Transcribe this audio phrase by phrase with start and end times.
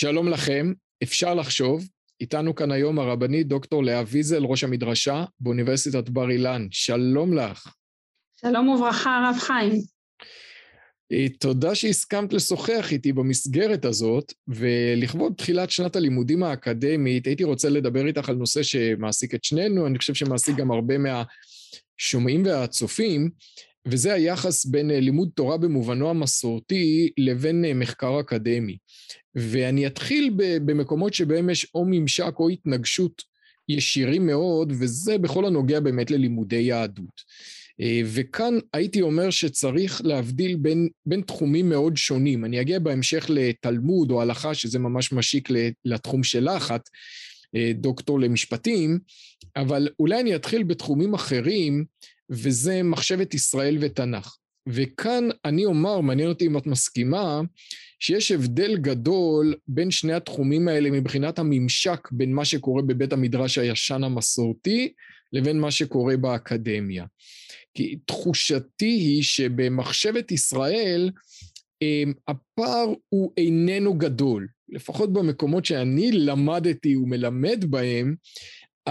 [0.00, 0.72] שלום לכם,
[1.02, 1.88] אפשר לחשוב.
[2.20, 6.66] איתנו כאן היום הרבנית דוקטור לאה ויזל, ראש המדרשה באוניברסיטת בר אילן.
[6.70, 7.74] שלום לך.
[8.40, 9.72] שלום וברכה, הרב חיים.
[11.12, 18.06] אה, תודה שהסכמת לשוחח איתי במסגרת הזאת, ולכבוד תחילת שנת הלימודים האקדמית, הייתי רוצה לדבר
[18.06, 23.30] איתך על נושא שמעסיק את שנינו, אני חושב שמעסיק גם הרבה מהשומעים והצופים,
[23.90, 28.76] וזה היחס בין אה, לימוד תורה במובנו המסורתי לבין אה, מחקר אקדמי.
[29.34, 33.22] ואני אתחיל במקומות שבהם יש או ממשק או התנגשות
[33.68, 37.20] ישירים מאוד, וזה בכל הנוגע באמת ללימודי יהדות.
[37.80, 42.44] אה, וכאן הייתי אומר שצריך להבדיל בין, בין תחומים מאוד שונים.
[42.44, 45.48] אני אגיע בהמשך לתלמוד או הלכה, שזה ממש משיק
[45.84, 48.98] לתחום שלך, את דוקטור למשפטים,
[49.56, 51.84] אבל אולי אני אתחיל בתחומים אחרים
[52.30, 54.36] וזה מחשבת ישראל ותנ"ך.
[54.68, 57.40] וכאן אני אומר, מעניין אותי אם את מסכימה,
[58.00, 64.04] שיש הבדל גדול בין שני התחומים האלה מבחינת הממשק בין מה שקורה בבית המדרש הישן
[64.04, 64.92] המסורתי
[65.32, 67.04] לבין מה שקורה באקדמיה.
[67.74, 71.10] כי תחושתי היא שבמחשבת ישראל
[71.82, 78.14] אמ, הפער הוא איננו גדול, לפחות במקומות שאני למדתי ומלמד בהם,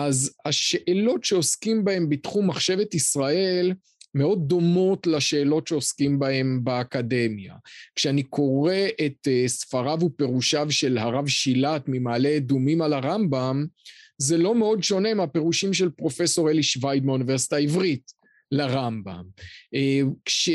[0.07, 3.73] אז השאלות שעוסקים בהן בתחום מחשבת ישראל
[4.15, 7.55] מאוד דומות לשאלות שעוסקים בהן באקדמיה.
[7.95, 13.65] כשאני קורא את אה, ספריו ופירושיו של הרב שילת ממעלה אדומים על הרמב"ם,
[14.17, 18.19] זה לא מאוד שונה מהפירושים של פרופסור אלי שווייד מהאוניברסיטה העברית.
[18.51, 19.23] לרמב"ם.
[19.73, 20.49] אה, כש,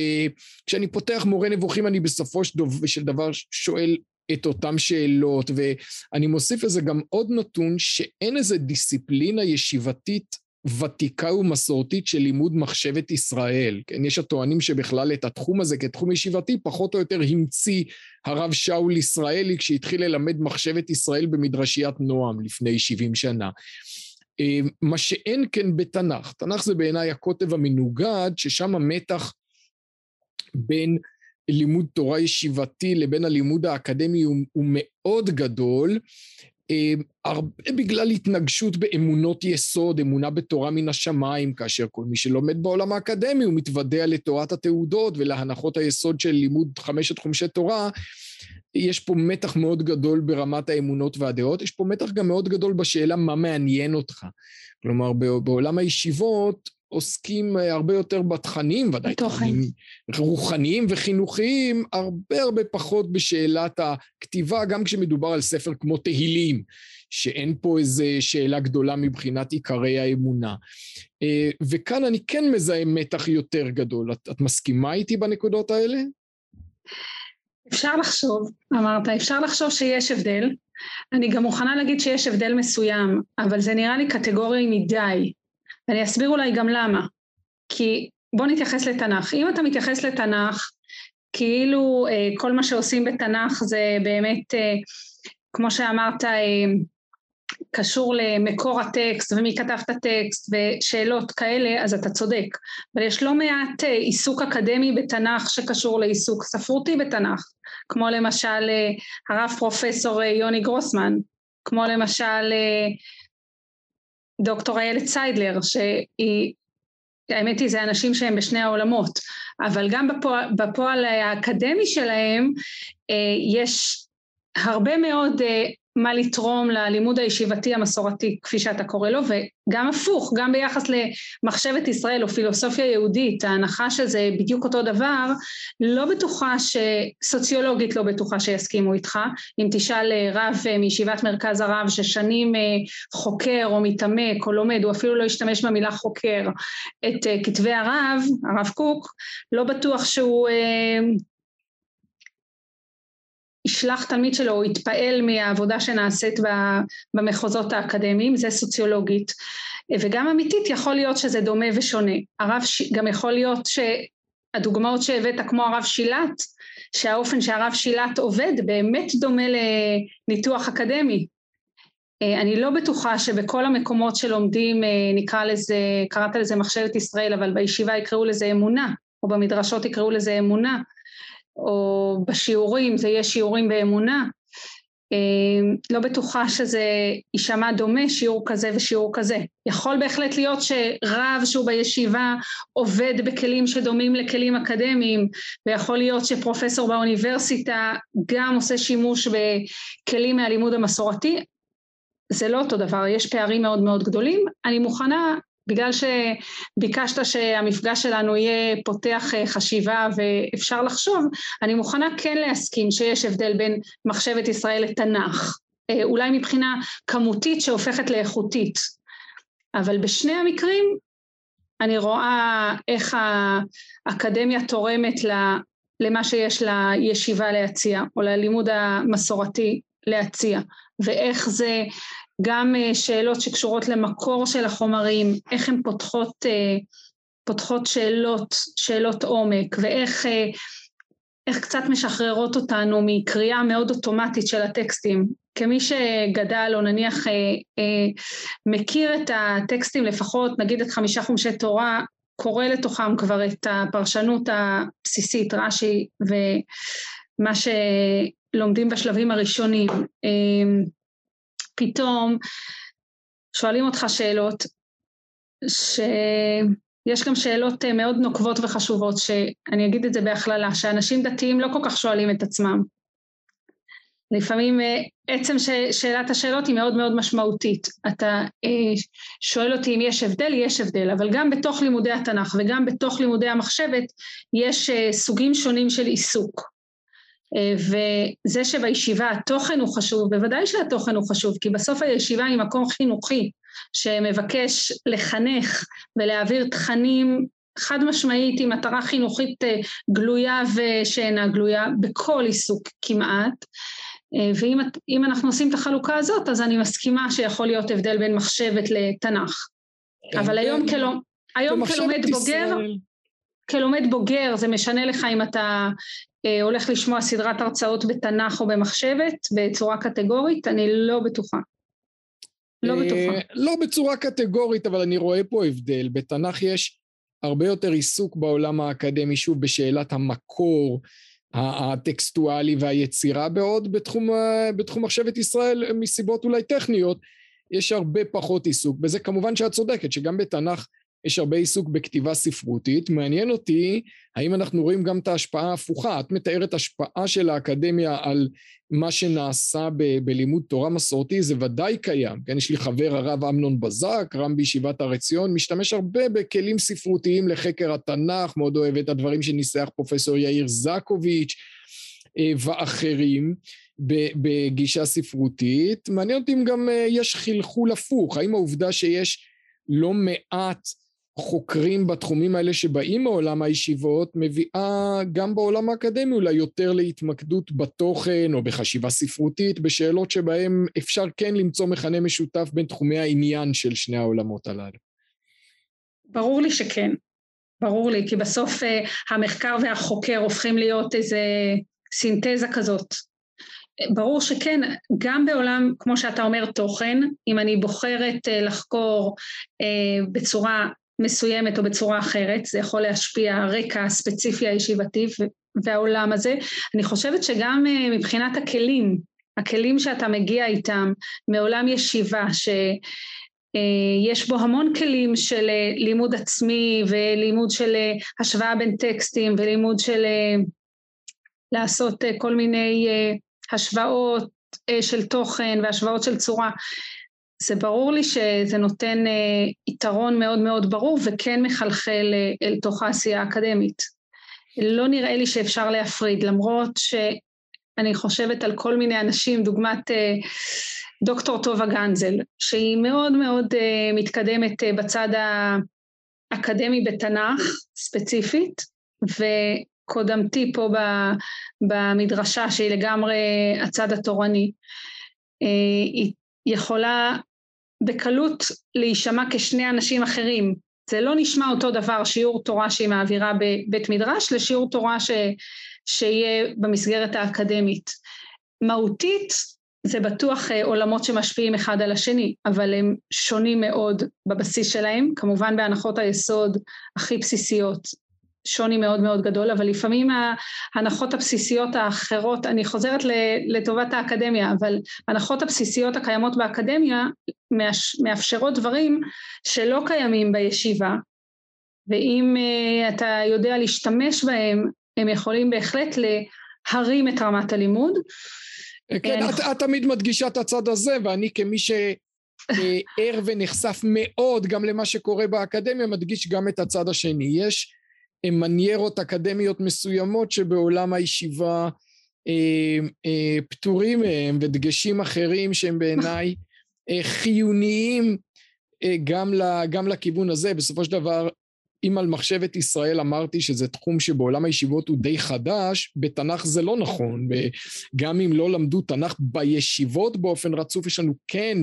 [0.66, 2.42] כשאני פותח מורה נבוכים אני בסופו
[2.86, 3.96] של דבר שואל
[4.32, 12.06] את אותן שאלות, ואני מוסיף לזה גם עוד נתון שאין איזה דיסציפלינה ישיבתית ותיקה ומסורתית
[12.06, 13.82] של לימוד מחשבת ישראל.
[13.86, 17.84] כן, יש הטוענים שבכלל את התחום הזה כתחום ישיבתי פחות או יותר המציא
[18.24, 23.50] הרב שאול ישראלי כשהתחיל ללמד מחשבת ישראל במדרשיית נועם לפני 70 שנה.
[24.40, 29.32] אה, מה שאין כן בתנ"ך, תנ"ך זה בעיניי הקוטב המנוגד, ששם המתח
[30.54, 30.98] בין
[31.48, 35.98] לימוד תורה ישיבתי לבין הלימוד האקדמי הוא, הוא מאוד גדול,
[36.70, 36.94] אה,
[37.24, 43.44] הרבה בגלל התנגשות באמונות יסוד, אמונה בתורה מן השמיים, כאשר כל מי שלומד בעולם האקדמי
[43.44, 47.90] הוא מתוודע לתורת התעודות ולהנחות היסוד של לימוד חמשת חומשי תורה,
[48.74, 53.16] יש פה מתח מאוד גדול ברמת האמונות והדעות, יש פה מתח גם מאוד גדול בשאלה
[53.16, 54.26] מה מעניין אותך.
[54.82, 59.70] כלומר, בעולם הישיבות עוסקים אה, הרבה יותר בתכנים, ודאי תכנים
[60.16, 66.62] רוחניים וחינוכיים, הרבה הרבה פחות בשאלת הכתיבה, גם כשמדובר על ספר כמו תהילים,
[67.10, 70.54] שאין פה איזו שאלה גדולה מבחינת עיקרי האמונה.
[71.22, 74.12] אה, וכאן אני כן מזהה מתח יותר גדול.
[74.12, 75.98] את, את מסכימה איתי בנקודות האלה?
[77.72, 80.50] אפשר לחשוב, אמרת, אפשר לחשוב שיש הבדל.
[81.12, 85.32] אני גם מוכנה להגיד שיש הבדל מסוים, אבל זה נראה לי קטגורי מדי.
[85.88, 87.06] ואני אסביר אולי גם למה.
[87.68, 89.34] כי בוא נתייחס לתנ"ך.
[89.34, 90.70] אם אתה מתייחס לתנ"ך,
[91.32, 94.74] כאילו אה, כל מה שעושים בתנ"ך זה באמת, אה,
[95.52, 96.64] כמו שאמרת, אה,
[97.70, 102.46] קשור למקור הטקסט ומי כתב את הטקסט ושאלות כאלה, אז אתה צודק.
[102.96, 107.40] אבל יש לא מעט אה, עיסוק אקדמי בתנ"ך שקשור לעיסוק ספרותי בתנ"ך,
[107.88, 108.90] כמו למשל אה,
[109.30, 111.14] הרב פרופסור אה, יוני גרוסמן,
[111.64, 112.52] כמו למשל
[114.40, 116.52] דוקטור איילת סיידלר, שהיא,
[117.30, 119.18] האמת היא זה אנשים שהם בשני העולמות,
[119.66, 122.52] אבל גם בפועל, בפועל האקדמי שלהם
[123.10, 124.04] אה, יש
[124.56, 125.64] הרבה מאוד אה,
[125.96, 132.22] מה לתרום ללימוד הישיבתי המסורתי, כפי שאתה קורא לו, וגם הפוך, גם ביחס למחשבת ישראל
[132.22, 135.32] או פילוסופיה יהודית, ההנחה שזה בדיוק אותו דבר,
[135.80, 136.76] לא בטוחה ש...
[137.24, 139.18] סוציולוגית לא בטוחה שיסכימו איתך.
[139.58, 142.60] אם תשאל אה, רב אה, מישיבת מרכז הרב ששנים אה,
[143.14, 146.48] חוקר או מתעמק או לומד, הוא אפילו לא ישתמש במילה חוקר,
[147.06, 149.14] את כתבי הרב, הרב קוק,
[149.52, 150.48] לא בטוח שהוא
[153.64, 156.40] ישלח תלמיד שלו או יתפעל מהעבודה שנעשית
[157.14, 159.32] במחוזות האקדמיים, זה סוציולוגית.
[160.00, 162.12] וגם אמיתית יכול להיות שזה דומה ושונה.
[162.40, 162.62] הרב,
[162.92, 166.42] גם יכול להיות שהדוגמאות שהבאת כמו הרב שילת,
[166.96, 169.42] שהאופן שהרב שילת עובד באמת דומה
[170.28, 171.26] לניתוח אקדמי.
[172.22, 174.80] אני לא בטוחה שבכל המקומות שלומדים,
[175.14, 175.76] נקרא לזה,
[176.10, 180.82] קראת לזה מחשבת ישראל, אבל בישיבה יקראו לזה אמונה, או במדרשות יקראו לזה אמונה.
[181.56, 184.24] או בשיעורים, זה יהיה שיעורים באמונה.
[185.12, 186.82] אמ, לא בטוחה שזה
[187.34, 189.38] יישמע דומה שיעור כזה ושיעור כזה.
[189.66, 192.34] יכול בהחלט להיות שרב שהוא בישיבה
[192.72, 195.28] עובד בכלים שדומים לכלים אקדמיים
[195.66, 197.94] ויכול להיות שפרופסור באוניברסיטה
[198.26, 201.44] גם עושה שימוש בכלים מהלימוד המסורתי.
[202.32, 204.44] זה לא אותו דבר, יש פערים מאוד מאוד גדולים.
[204.64, 211.26] אני מוכנה בגלל שביקשת שהמפגש שלנו יהיה פותח אה, חשיבה ואפשר לחשוב,
[211.62, 215.58] אני מוכנה כן להסכים שיש הבדל בין מחשבת ישראל לתנ"ך,
[215.90, 216.74] אה, אולי מבחינה
[217.06, 218.78] כמותית שהופכת לאיכותית,
[219.74, 220.84] אבל בשני המקרים
[221.80, 223.16] אני רואה איך
[224.06, 225.14] האקדמיה תורמת
[226.00, 230.60] למה שיש לישיבה להציע, או ללימוד המסורתי להציע,
[231.04, 231.84] ואיך זה
[232.42, 236.76] גם אה, שאלות שקשורות למקור של החומרים, איך הן פותחות, אה,
[237.44, 240.46] פותחות שאלות, שאלות עומק, ואיך אה,
[241.46, 245.26] איך קצת משחררות אותנו מקריאה מאוד אוטומטית של הטקסטים.
[245.54, 247.24] כמי שגדל או נניח
[248.66, 252.04] מכיר את הטקסטים לפחות, נגיד את חמישה חומשי תורה,
[252.36, 259.88] קורא לתוכם כבר את הפרשנות הבסיסית, רש"י, ומה שלומדים בשלבים הראשונים.
[261.74, 262.38] פתאום
[263.56, 264.64] שואלים אותך שאלות,
[265.68, 271.68] שיש גם שאלות אה, מאוד נוקבות וחשובות, שאני אגיד את זה בהכללה, שאנשים דתיים לא
[271.72, 272.82] כל כך שואלים את עצמם.
[274.30, 275.56] לפעמים אה, עצם
[275.92, 277.86] שאלת השאלות היא מאוד מאוד משמעותית.
[278.08, 278.94] אתה אה,
[279.40, 283.48] שואל אותי אם יש הבדל, יש הבדל, אבל גם בתוך לימודי התנ"ך וגם בתוך לימודי
[283.48, 284.04] המחשבת
[284.52, 286.73] יש סוגים שונים של עיסוק.
[287.76, 293.50] וזה שבישיבה התוכן הוא חשוב, בוודאי שהתוכן הוא חשוב, כי בסוף הישיבה היא מקום חינוכי
[293.92, 295.84] שמבקש לחנך
[296.16, 297.46] ולהעביר תכנים
[297.78, 299.76] חד משמעית עם מטרה חינוכית אה,
[300.12, 303.64] גלויה ושאינה גלויה בכל עיסוק כמעט.
[304.34, 308.84] אה, ואם אנחנו עושים את החלוקה הזאת, אז אני מסכימה שיכול להיות הבדל בין מחשבת
[308.90, 309.68] לתנ"ך.
[310.32, 311.12] כן, אבל היום, כלא,
[311.56, 312.76] היום כלומד בוגר,
[313.70, 315.88] כלומד בוגר זה משנה לך אם אתה
[316.62, 320.68] הולך לשמוע סדרת הרצאות בתנ"ך או במחשבת בצורה קטגורית?
[320.68, 321.58] אני לא בטוחה.
[322.82, 323.40] לא אה, בטוחה.
[323.54, 326.08] לא בצורה קטגורית, אבל אני רואה פה הבדל.
[326.12, 326.98] בתנ"ך יש
[327.42, 331.00] הרבה יותר עיסוק בעולם האקדמי, שוב, בשאלת המקור
[331.54, 334.28] הטקסטואלי והיצירה, בעוד בתחום,
[334.76, 337.18] בתחום מחשבת ישראל, מסיבות אולי טכניות,
[337.70, 339.18] יש הרבה פחות עיסוק בזה.
[339.18, 340.86] כמובן שאת צודקת, שגם בתנ"ך
[341.24, 343.10] יש הרבה עיסוק בכתיבה ספרותית.
[343.10, 344.02] מעניין אותי,
[344.36, 346.20] האם אנחנו רואים גם את ההשפעה ההפוכה?
[346.20, 348.48] את מתארת השפעה של האקדמיה על
[348.90, 352.38] מה שנעשה ב- בלימוד תורה מסורתי, זה ודאי קיים.
[352.46, 357.48] כן, יש לי חבר הרב אמנון בזק, רם בישיבת הר עציון, משתמש הרבה בכלים ספרותיים
[357.48, 361.54] לחקר התנ"ך, מאוד אוהב את הדברים שניסח פרופסור יאיר זקוביץ'
[362.38, 363.54] אה, ואחרים.
[364.36, 366.08] בגישה ספרותית.
[366.08, 369.46] מעניין אותי אם גם אה, יש חלחול הפוך, האם העובדה שיש
[369.88, 370.88] לא מעט
[371.38, 378.62] חוקרים בתחומים האלה שבאים מעולם הישיבות מביאה גם בעולם האקדמי אולי יותר להתמקדות בתוכן או
[378.62, 384.66] בחשיבה ספרותית בשאלות שבהם אפשר כן למצוא מכנה משותף בין תחומי העניין של שני העולמות
[384.66, 384.98] הללו.
[386.24, 387.10] ברור לי שכן,
[387.80, 388.86] ברור לי, כי בסוף uh,
[389.30, 391.40] המחקר והחוקר הופכים להיות איזה
[392.12, 393.14] סינתזה כזאת.
[394.14, 394.80] ברור שכן,
[395.18, 399.36] גם בעולם, כמו שאתה אומר, תוכן, אם אני בוחרת uh, לחקור
[399.82, 405.26] uh, בצורה מסוימת או בצורה אחרת, זה יכול להשפיע הרקע הספציפי הישיבתי
[405.84, 406.54] והעולם הזה.
[406.94, 409.18] אני חושבת שגם אה, מבחינת הכלים,
[409.56, 411.12] הכלים שאתה מגיע איתם
[411.48, 417.96] מעולם ישיבה, שיש אה, בו המון כלים של אה, לימוד עצמי ולימוד של
[418.40, 420.24] השוואה בין טקסטים ולימוד של
[421.72, 423.08] לעשות כל מיני
[423.72, 424.50] השוואות
[425.00, 426.70] של תוכן והשוואות של צורה.
[427.62, 433.02] זה ברור לי שזה נותן אה, יתרון מאוד מאוד ברור וכן מחלחל אה, אל תוך
[433.02, 434.02] העשייה האקדמית.
[434.76, 440.34] לא נראה לי שאפשר להפריד, למרות שאני חושבת על כל מיני אנשים, דוגמת אה,
[441.24, 443.74] דוקטור טובה גנזל, שהיא מאוד מאוד
[444.14, 445.28] מתקדמת בצד
[446.52, 447.62] האקדמי בתנ"ך
[447.96, 448.82] ספציפית,
[449.22, 450.88] וקודמתי פה
[451.80, 453.36] במדרשה שהיא לגמרי
[453.82, 454.72] הצד התורני.
[455.60, 456.32] היא
[456.66, 457.36] יכולה
[458.02, 460.74] בקלות להישמע כשני אנשים אחרים.
[461.10, 465.30] זה לא נשמע אותו דבר שיעור תורה שהיא מעבירה בבית מדרש לשיעור תורה ש,
[466.06, 468.10] שיהיה במסגרת האקדמית.
[468.82, 469.52] מהותית
[470.06, 475.76] זה בטוח אה, עולמות שמשפיעים אחד על השני, אבל הם שונים מאוד בבסיס שלהם, כמובן
[475.76, 476.78] בהנחות היסוד
[477.16, 478.23] הכי בסיסיות.
[478.66, 480.28] שוני מאוד מאוד גדול, אבל לפעמים
[480.94, 483.20] ההנחות הבסיסיות האחרות, אני חוזרת
[483.68, 487.26] לטובת האקדמיה, אבל ההנחות הבסיסיות הקיימות באקדמיה
[488.22, 489.20] מאפשרות דברים
[489.68, 491.14] שלא קיימים בישיבה,
[492.08, 498.14] ואם אה, אתה יודע להשתמש בהם, הם יכולים בהחלט להרים את רמת הלימוד.
[499.22, 505.04] כן, את, את תמיד מדגישה את הצד הזה, ואני כמי שער ונחשף מאוד גם למה
[505.04, 507.66] שקורה באקדמיה, מדגיש גם את הצד השני.
[507.66, 507.94] יש
[508.50, 511.88] מניירות אקדמיות מסוימות שבעולם הישיבה
[512.48, 516.54] אה, אה, פטורים מהם, ודגשים אחרים שהם בעיניי
[517.10, 518.36] אה, חיוניים
[519.24, 520.74] גם, ל, גם לכיוון הזה.
[520.74, 521.48] בסופו של דבר,
[522.04, 526.96] אם על מחשבת ישראל אמרתי שזה תחום שבעולם הישיבות הוא די חדש, בתנ"ך זה לא
[526.96, 531.78] נכון, וגם אם לא למדו תנ"ך בישיבות באופן רצוף, יש לנו כן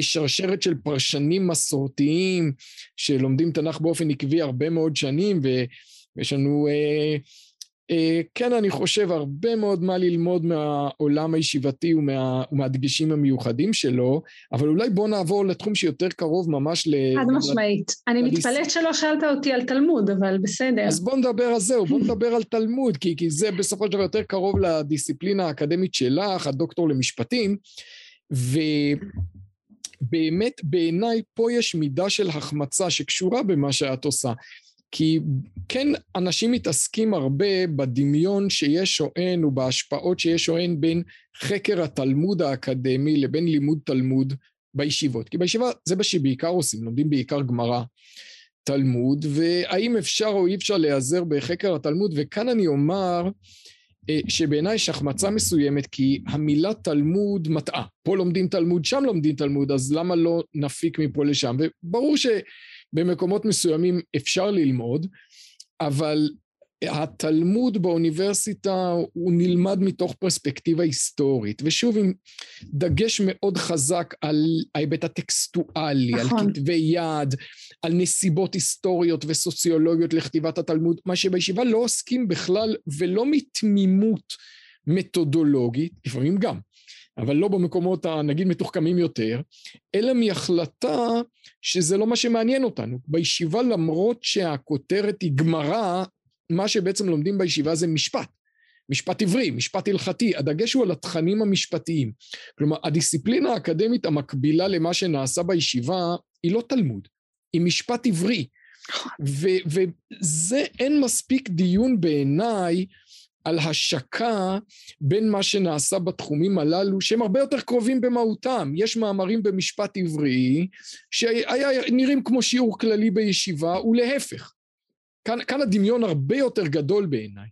[0.00, 2.52] שרשרת של פרשנים מסורתיים
[2.96, 5.40] שלומדים תנ"ך באופן עקבי הרבה מאוד שנים,
[6.16, 7.16] ויש לנו אה,
[7.90, 14.68] אה, כן, אני חושב הרבה מאוד מה ללמוד מהעולם הישיבתי ומה, ומהדגשים המיוחדים שלו, אבל
[14.68, 16.94] אולי בוא נעבור לתחום שיותר קרוב ממש ל...
[17.16, 17.92] חד משמעית.
[18.08, 20.82] אני מתפלאת שלא שאלת אותי על תלמוד, אבל בסדר.
[20.82, 24.02] אז בוא נדבר על זהו, בוא נדבר על תלמוד, כי, כי זה בסופו של דבר
[24.02, 27.56] יותר קרוב לדיסציפלינה האקדמית שלך, הדוקטור למשפטים,
[30.02, 34.32] ובאמת בעיניי פה יש מידה של החמצה שקשורה במה שאת עושה.
[34.90, 35.20] כי
[35.68, 41.02] כן אנשים מתעסקים הרבה בדמיון שיש או אין ובהשפעות שיש או אין בין
[41.42, 44.34] חקר התלמוד האקדמי לבין לימוד תלמוד
[44.74, 45.28] בישיבות.
[45.28, 47.82] כי בישיבה זה מה שבעיקר עושים, לומדים בעיקר גמרא,
[48.64, 53.28] תלמוד, והאם אפשר או אי אפשר להיעזר בחקר התלמוד, וכאן אני אומר
[54.10, 57.84] אה, שבעיניי יש החמצה מסוימת כי המילה תלמוד מטעה.
[58.02, 61.56] פה לומדים תלמוד, שם לומדים תלמוד, אז למה לא נפיק מפה לשם?
[61.58, 62.26] וברור ש...
[62.96, 65.06] במקומות מסוימים אפשר ללמוד,
[65.80, 66.28] אבל
[66.82, 72.12] התלמוד באוניברסיטה הוא נלמד מתוך פרספקטיבה היסטורית, ושוב עם
[72.62, 76.38] דגש מאוד חזק על ההיבט הטקסטואלי, נכון.
[76.38, 77.34] על כתבי יד,
[77.82, 84.34] על נסיבות היסטוריות וסוציולוגיות לכתיבת התלמוד, מה שבישיבה לא עוסקים בכלל ולא מתמימות
[84.86, 86.58] מתודולוגית, לפעמים גם,
[87.18, 89.40] אבל לא במקומות הנגיד מתוחכמים יותר,
[89.94, 91.08] אלא מהחלטה
[91.62, 92.98] שזה לא מה שמעניין אותנו.
[93.08, 96.04] בישיבה למרות שהכותרת היא גמרא,
[96.50, 98.28] מה שבעצם לומדים בישיבה זה משפט.
[98.88, 102.12] משפט עברי, משפט הלכתי, הדגש הוא על התכנים המשפטיים.
[102.58, 107.08] כלומר, הדיסציפלינה האקדמית המקבילה למה שנעשה בישיבה היא לא תלמוד,
[107.52, 108.46] היא משפט עברי.
[109.66, 112.86] וזה אין מספיק דיון בעיניי
[113.46, 114.58] על השקה
[115.00, 118.72] בין מה שנעשה בתחומים הללו, שהם הרבה יותר קרובים במהותם.
[118.76, 120.66] יש מאמרים במשפט עברי
[121.10, 124.52] שהיה נראים כמו שיעור כללי בישיבה, ולהפך.
[125.24, 127.48] כאן, כאן הדמיון הרבה יותר גדול בעיניי.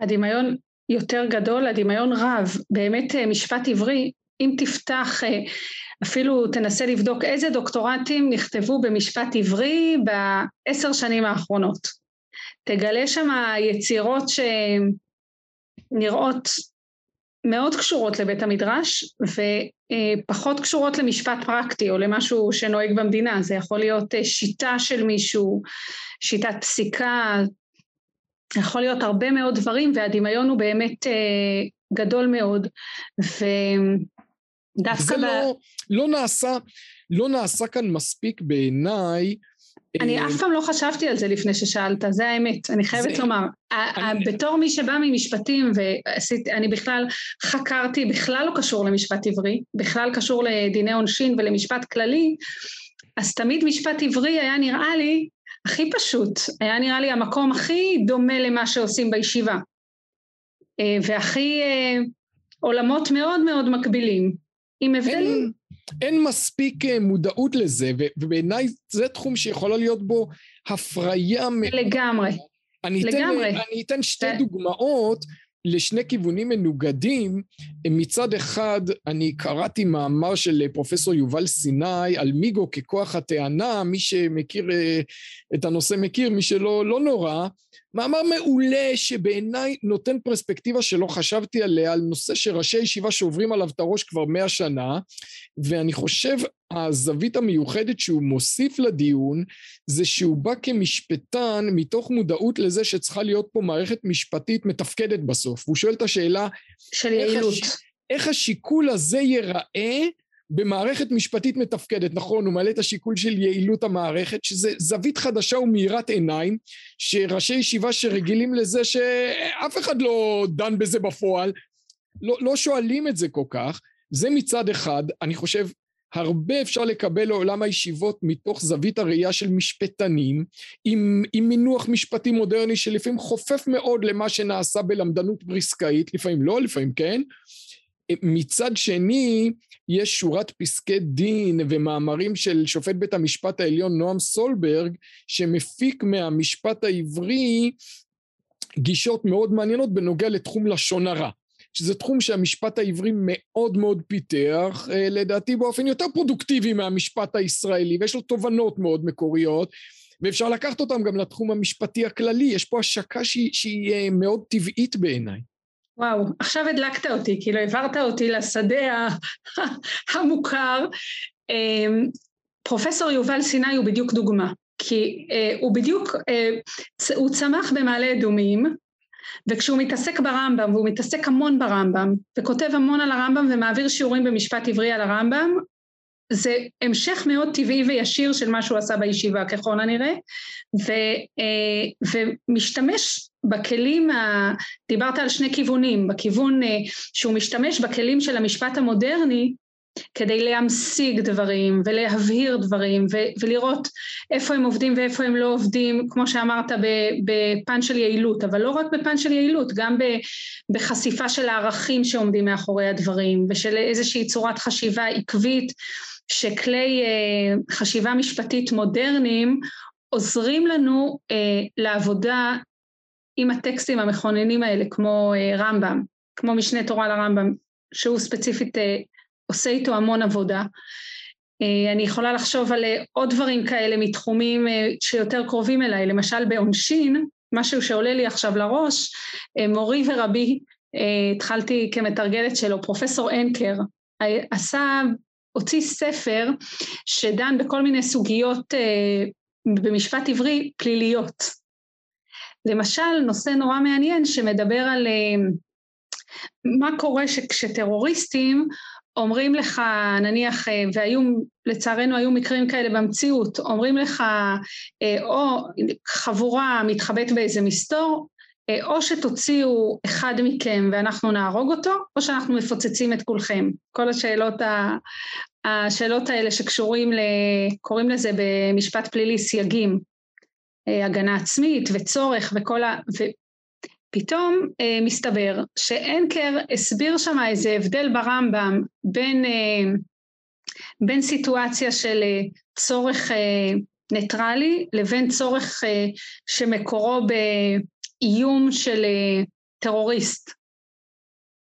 [0.00, 0.56] הדמיון
[0.88, 2.56] יותר גדול, הדמיון רב.
[2.70, 5.38] באמת אה, משפט עברי, אם תפתח, אה,
[6.02, 12.07] אפילו תנסה לבדוק איזה דוקטורטים נכתבו במשפט עברי בעשר שנים האחרונות.
[12.68, 13.28] תגלה שם
[13.60, 14.24] יצירות
[15.92, 16.48] שנראות
[17.46, 24.14] מאוד קשורות לבית המדרש ופחות קשורות למשפט פרקטי או למשהו שנוהג במדינה, זה יכול להיות
[24.22, 25.62] שיטה של מישהו,
[26.20, 27.42] שיטת פסיקה,
[28.56, 31.62] יכול להיות הרבה מאוד דברים והדמיון הוא באמת אה,
[31.94, 32.66] גדול מאוד.
[33.18, 35.04] ודווקא...
[35.04, 35.20] זה ב...
[35.20, 35.56] לא,
[35.90, 36.56] לא נעשה,
[37.10, 39.34] לא נעשה כאן מספיק בעיניי
[40.00, 43.22] אני אף פעם לא חשבתי על זה לפני ששאלת, זה האמת, אני חייבת זה...
[43.22, 43.46] לומר.
[43.72, 44.24] אני...
[44.24, 47.06] בתור מי שבא ממשפטים, ואני בכלל
[47.42, 52.36] חקרתי, בכלל לא קשור למשפט עברי, בכלל קשור לדיני עונשין ולמשפט כללי,
[53.16, 55.28] אז תמיד משפט עברי היה נראה לי
[55.66, 59.58] הכי פשוט, היה נראה לי המקום הכי דומה למה שעושים בישיבה,
[60.80, 61.98] אה, והכי אה,
[62.60, 64.32] עולמות מאוד מאוד מקבילים,
[64.80, 65.52] עם הבדלים.
[66.02, 70.28] אין מספיק אה, מודעות לזה, ובעיניי זה תחום שיכולה להיות בו
[70.66, 71.74] הפריה מאוד...
[71.74, 72.30] לגמרי.
[72.84, 73.50] אני אתן, לגמרי.
[73.50, 75.24] אני אתן שתי דוגמאות
[75.64, 77.42] לשני כיוונים מנוגדים.
[77.86, 84.70] מצד אחד, אני קראתי מאמר של פרופסור יובל סיני על מיגו ככוח הטענה, מי שמכיר
[84.72, 85.00] אה,
[85.54, 87.48] את הנושא מכיר, מי שלא, לא נורא.
[87.94, 93.80] מאמר מעולה שבעיניי נותן פרספקטיבה שלא חשבתי עליה, על נושא שראשי ישיבה שוברים עליו את
[93.80, 94.98] הראש כבר מאה שנה,
[95.64, 96.36] ואני חושב
[96.70, 99.44] הזווית המיוחדת שהוא מוסיף לדיון
[99.86, 105.68] זה שהוא בא כמשפטן מתוך מודעות לזה שצריכה להיות פה מערכת משפטית מתפקדת בסוף.
[105.68, 106.48] והוא שואל את השאלה,
[106.94, 107.52] של יעילות.
[107.52, 107.60] הש...
[108.10, 110.06] איך השיקול הזה ייראה
[110.50, 116.10] במערכת משפטית מתפקדת, נכון, הוא מעלה את השיקול של יעילות המערכת, שזה זווית חדשה ומאירת
[116.10, 116.58] עיניים,
[116.98, 121.52] שראשי ישיבה שרגילים לזה שאף אחד לא דן בזה בפועל,
[122.22, 125.68] לא, לא שואלים את זה כל כך, זה מצד אחד, אני חושב
[126.14, 130.44] הרבה אפשר לקבל לעולם הישיבות מתוך זווית הראייה של משפטנים,
[130.84, 136.92] עם, עם מינוח משפטי מודרני שלפעמים חופף מאוד למה שנעשה בלמדנות בריסקאית, לפעמים לא, לפעמים
[136.92, 137.22] כן.
[138.22, 139.50] מצד שני,
[139.88, 144.96] יש שורת פסקי דין ומאמרים של שופט בית המשפט העליון נועם סולברג,
[145.26, 147.70] שמפיק מהמשפט העברי
[148.78, 151.30] גישות מאוד מעניינות בנוגע לתחום לשון הרע.
[151.78, 158.14] שזה תחום שהמשפט העברי מאוד מאוד פיתח, אה, לדעתי באופן יותר פרודוקטיבי מהמשפט הישראלי, ויש
[158.14, 159.70] לו תובנות מאוד מקוריות,
[160.20, 164.96] ואפשר לקחת אותם גם לתחום המשפטי הכללי, יש פה השקה שהיא, שהיא אה, מאוד טבעית
[164.96, 165.40] בעיניי.
[165.96, 169.08] וואו, עכשיו הדלקת אותי, כאילו העברת אותי לשדה
[170.14, 170.86] המוכר.
[171.50, 172.08] אמ,
[172.62, 176.16] פרופסור יובל סיני הוא בדיוק דוגמה, כי אה, הוא בדיוק,
[177.16, 178.66] הוא צמח במעלה אדומים,
[179.50, 184.92] וכשהוא מתעסק ברמב"ם, והוא מתעסק המון ברמב"ם, וכותב המון על הרמב"ם ומעביר שיעורים במשפט עברי
[184.92, 185.50] על הרמב"ם,
[186.32, 190.14] זה המשך מאוד טבעי וישיר של מה שהוא עשה בישיבה ככל הנראה,
[190.86, 190.92] ו,
[191.38, 192.10] אה,
[192.48, 194.52] ומשתמש בכלים, ה...
[194.88, 196.78] דיברת על שני כיוונים, בכיוון אה,
[197.12, 199.54] שהוא משתמש בכלים של המשפט המודרני
[200.14, 203.88] כדי להמשיג דברים ולהבהיר דברים ו- ולראות
[204.30, 206.72] איפה הם עובדים ואיפה הם לא עובדים, כמו שאמרת,
[207.24, 209.98] בפן של יעילות, אבל לא רק בפן של יעילות, גם
[210.72, 215.72] בחשיפה של הערכים שעומדים מאחורי הדברים ושל איזושהי צורת חשיבה עקבית
[216.32, 219.60] שכלי אה, חשיבה משפטית מודרניים
[220.08, 221.36] עוזרים לנו אה,
[221.76, 222.56] לעבודה
[223.36, 226.02] עם הטקסטים המכוננים האלה, כמו אה, רמב"ם,
[226.36, 227.54] כמו משנה תורה לרמב"ם,
[227.94, 228.78] שהוא ספציפית
[229.50, 230.62] עושה איתו המון עבודה.
[231.62, 236.44] אה, אני יכולה לחשוב על אה, עוד דברים כאלה מתחומים אה, שיותר קרובים אליי, למשל
[236.44, 239.12] בעונשין, משהו שעולה לי עכשיו לראש,
[239.68, 240.58] מורי ורבי,
[241.36, 243.74] התחלתי כמתרגלת שלו, פרופסור אנקר,
[244.50, 245.02] עשה,
[245.52, 246.48] הוציא ספר
[247.06, 248.74] שדן בכל מיני סוגיות
[249.66, 251.50] במשפט עברי פליליות.
[252.64, 255.06] למשל, נושא נורא מעניין שמדבר על
[256.80, 258.68] מה קורה כשטרוריסטים
[259.18, 259.82] אומרים לך,
[260.22, 261.20] נניח, אה, והיו,
[261.66, 264.22] לצערנו היו מקרים כאלה במציאות, אומרים לך,
[265.02, 265.58] אה, או
[266.08, 268.28] חבורה מתחבאת באיזה מסתור,
[268.70, 273.70] אה, או שתוציאו אחד מכם ואנחנו נהרוג אותו, או שאנחנו מפוצצים את כולכם.
[273.90, 274.96] כל השאלות, ה,
[275.64, 277.18] השאלות האלה שקשורים, ל,
[277.80, 280.00] קוראים לזה במשפט פלילי סייגים,
[281.04, 282.96] הגנה עצמית וצורך וכל ה...
[284.10, 289.92] פתאום אה, מסתבר שאנקר הסביר שם איזה הבדל ברמב"ם בין, אה,
[291.00, 292.40] בין סיטואציה של אה,
[292.78, 293.72] צורך אה,
[294.12, 296.06] ניטרלי לבין צורך אה,
[296.46, 299.42] שמקורו באיום של אה,
[299.78, 300.50] טרוריסט.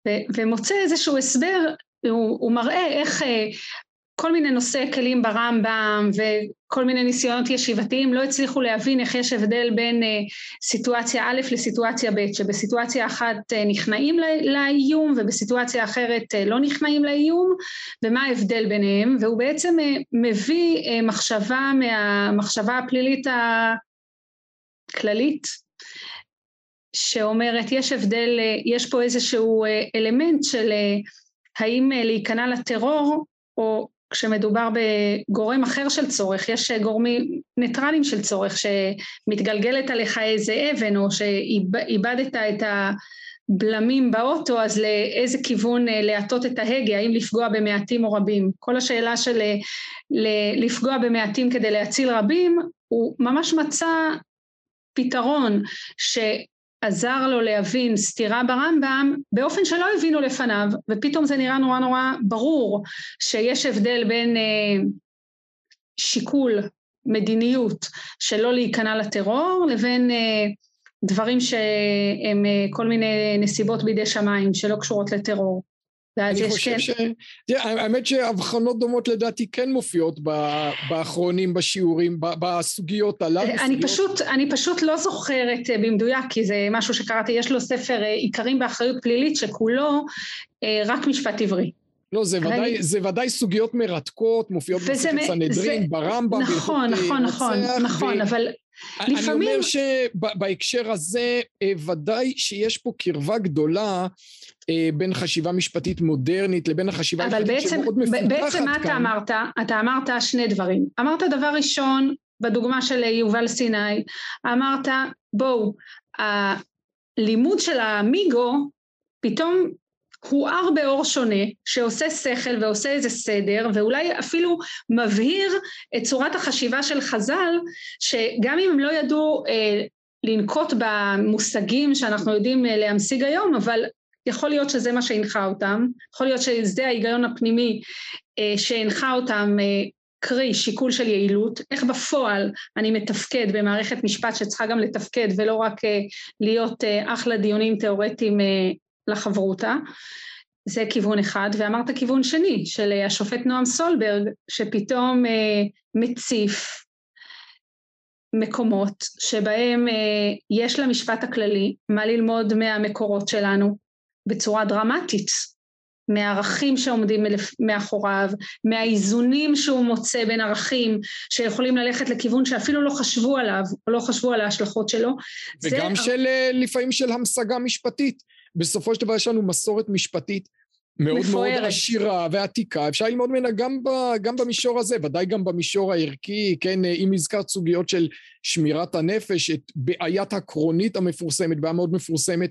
[0.07, 1.73] ו- ומוצא איזשהו הסבר,
[2.05, 3.47] הוא, הוא מראה איך אה,
[4.21, 9.69] כל מיני נושאי כלים ברמב"ם וכל מיני ניסיונות ישיבתיים לא הצליחו להבין איך יש הבדל
[9.75, 10.05] בין uh,
[10.63, 17.55] סיטואציה א' לסיטואציה ב', שבסיטואציה אחת uh, נכנעים לאיום ובסיטואציה אחרת uh, לא נכנעים לאיום,
[18.05, 19.77] ומה ההבדל ביניהם, והוא בעצם
[20.11, 23.27] מביא מחשבה מהמחשבה הפלילית
[24.89, 25.47] הכללית,
[26.95, 30.71] שאומרת יש הבדל, יש פה איזשהו אלמנט של
[31.59, 33.25] האם להיכנע לטרור
[33.57, 40.95] או כשמדובר בגורם אחר של צורך, יש גורמים ניטרליים של צורך שמתגלגלת עליך איזה אבן
[40.97, 42.63] או שאיבדת את
[43.49, 48.51] הבלמים באוטו אז לאיזה כיוון אה, להטות את ההגה, האם לפגוע במעטים או רבים.
[48.59, 49.55] כל השאלה של אה,
[50.55, 53.87] לפגוע במעטים כדי להציל רבים הוא ממש מצא
[54.93, 55.63] פתרון
[55.97, 56.17] ש...
[56.81, 62.83] עזר לו להבין סתירה ברמב"ם באופן שלא הבינו לפניו, ופתאום זה נראה נורא נורא ברור
[63.19, 64.83] שיש הבדל בין אה,
[65.97, 66.59] שיקול
[67.05, 67.85] מדיניות
[68.19, 70.45] שלא להיכנע לטרור לבין אה,
[71.03, 75.63] דברים שהם אה, כל מיני נסיבות בידי שמיים שלא קשורות לטרור.
[76.17, 76.79] ואז יש כן...
[76.79, 76.91] ש...
[77.47, 80.19] תראה, האמת שהבחנות דומות לדעתי כן מופיעות
[80.89, 83.53] באחרונים בשיעורים, בסוגיות הללו.
[83.59, 88.03] אני פשוט, אני פשוט לא זוכרת אה, במדויק, כי זה משהו שקראתי, יש לו ספר
[88.03, 90.05] אה, עיקרים באחריות פלילית שכולו
[90.63, 91.71] אה, רק משפט עברי.
[92.13, 92.83] לא, זה ודאי, אני...
[92.83, 98.23] זה ודאי סוגיות מרתקות, מופיעות בספר סנהדרין, ברמב"ם, נכון, נכון, נכון, נכון, ו...
[98.23, 98.47] אבל...
[99.07, 99.17] לפעמים...
[99.17, 104.07] אני אומר שבהקשר הזה אה, ודאי שיש פה קרבה גדולה אה,
[104.93, 108.25] בין חשיבה משפטית מודרנית לבין החשיבה המשפטית שמאוד מפותחת כאן.
[108.25, 109.31] אבל בעצם מה אתה אמרת?
[109.61, 110.85] אתה אמרת שני דברים.
[110.99, 114.03] אמרת דבר ראשון, בדוגמה של יובל סיני,
[114.47, 114.87] אמרת
[115.33, 115.73] בואו,
[116.17, 118.69] הלימוד של המיגו
[119.21, 119.71] פתאום
[120.29, 124.57] הואר באור שונה, שעושה שכל ועושה איזה סדר, ואולי אפילו
[124.89, 125.51] מבהיר
[125.97, 127.55] את צורת החשיבה של חז"ל,
[127.99, 129.85] שגם אם הם לא ידעו אה,
[130.23, 133.83] לנקוט במושגים שאנחנו יודעים אה, להמשיג היום, אבל
[134.25, 137.81] יכול להיות שזה מה שהנחה אותם, יכול להיות שזה ההיגיון הפנימי
[138.39, 139.83] אה, שהנחה אותם אה,
[140.23, 145.85] קרי שיקול של יעילות, איך בפועל אני מתפקד במערכת משפט שצריכה גם לתפקד ולא רק
[145.85, 145.99] אה,
[146.39, 148.71] להיות אה, אחלה דיונים תיאורטיים אה,
[149.07, 149.75] לחברותה,
[150.65, 155.23] זה כיוון אחד, ואמרת כיוון שני של השופט נועם סולברג שפתאום
[155.95, 156.85] מציף
[158.35, 159.87] מקומות שבהם
[160.49, 163.77] יש למשפט הכללי מה ללמוד מהמקורות שלנו
[164.27, 165.31] בצורה דרמטית
[166.07, 167.23] מהערכים שעומדים
[167.59, 168.29] מאחוריו,
[168.63, 174.33] מהאיזונים שהוא מוצא בין ערכים שיכולים ללכת לכיוון שאפילו לא חשבו עליו, או לא חשבו
[174.33, 175.15] על ההשלכות שלו.
[175.63, 176.03] וגם זה...
[176.03, 178.23] של, אה, לפעמים של המשגה משפטית.
[178.55, 180.49] בסופו של דבר יש לנו מסורת משפטית
[180.99, 181.53] מאוד מפוארת.
[181.53, 183.89] מאוד עשירה ועתיקה, אפשר ללמוד ממנה גם, ב,
[184.21, 188.09] גם במישור הזה, ודאי גם במישור הערכי, כן, אה, אם הזכרת סוגיות של
[188.43, 192.49] שמירת הנפש, את בעיית הקרונית המפורסמת, בעיה מאוד מפורסמת.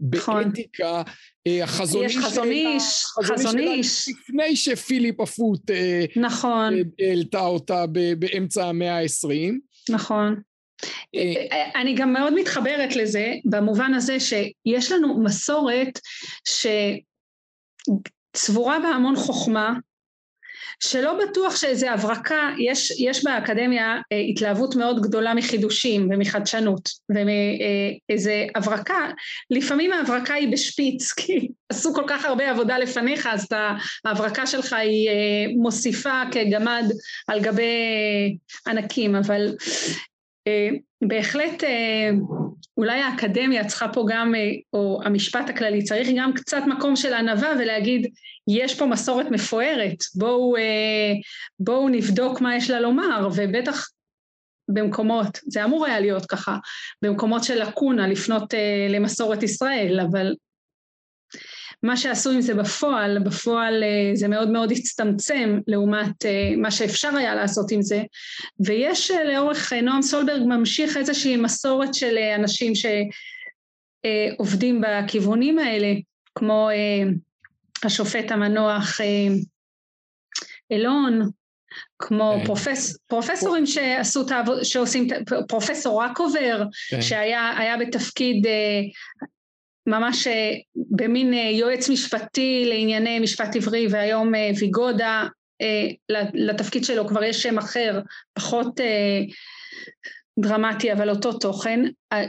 [0.00, 1.02] באתיקה,
[1.46, 4.08] אה, החזון איש, חזון איש, חזון איש.
[4.08, 6.74] לפני שפיליפ אפוט אה, נכון.
[6.74, 7.84] אה, העלתה אותה
[8.18, 9.60] באמצע המאה העשרים.
[9.90, 10.40] נכון.
[11.76, 15.98] אני גם מאוד מתחברת לזה במובן הזה שיש לנו מסורת
[18.34, 19.72] שצבורה בה המון חוכמה
[20.80, 29.10] שלא בטוח שאיזה הברקה, יש, יש באקדמיה אה, התלהבות מאוד גדולה מחידושים ומחדשנות ומאיזה הברקה,
[29.50, 33.48] לפעמים ההברקה היא בשפיץ כי עשו כל כך הרבה עבודה לפניך אז
[34.04, 35.14] ההברקה שלך היא אה,
[35.56, 36.84] מוסיפה כגמד
[37.28, 38.36] על גבי
[38.66, 39.94] ענקים אבל אה,
[41.02, 42.10] בהחלט אה,
[42.76, 47.52] אולי האקדמיה צריכה פה גם, אה, או המשפט הכללי, צריך גם קצת מקום של ענווה
[47.58, 48.06] ולהגיד
[48.48, 50.54] יש פה מסורת מפוארת, בואו,
[51.60, 53.88] בואו נבדוק מה יש לה לומר, ובטח
[54.68, 56.56] במקומות, זה אמור היה להיות ככה,
[57.02, 58.54] במקומות של לקונה לפנות
[58.88, 60.34] למסורת ישראל, אבל
[61.82, 67.16] מה שעשו עם זה בפועל, בפועל אה, זה מאוד מאוד הצטמצם לעומת אה, מה שאפשר
[67.16, 68.02] היה לעשות עם זה,
[68.60, 72.72] ויש אה, לאורך, נועם סולברג ממשיך איזושהי מסורת של אנשים
[74.04, 75.94] שעובדים בכיוונים האלה,
[76.34, 76.68] כמו
[77.84, 79.00] השופט המנוח
[80.72, 81.30] אלון,
[81.98, 82.46] כמו כן.
[82.46, 85.08] פרופס, פרופסורים שעשו את העבודה, שעושים,
[85.48, 87.02] פרופסור רקובר, כן.
[87.02, 88.46] שהיה בתפקיד
[89.88, 90.50] ממש אה,
[90.90, 95.26] במין אה, יועץ משפטי לענייני משפט עברי והיום אה, ויגודה
[96.34, 98.00] לתפקיד שלו כבר יש שם אחר
[98.34, 98.80] פחות
[100.38, 101.80] דרמטי אבל אותו תוכן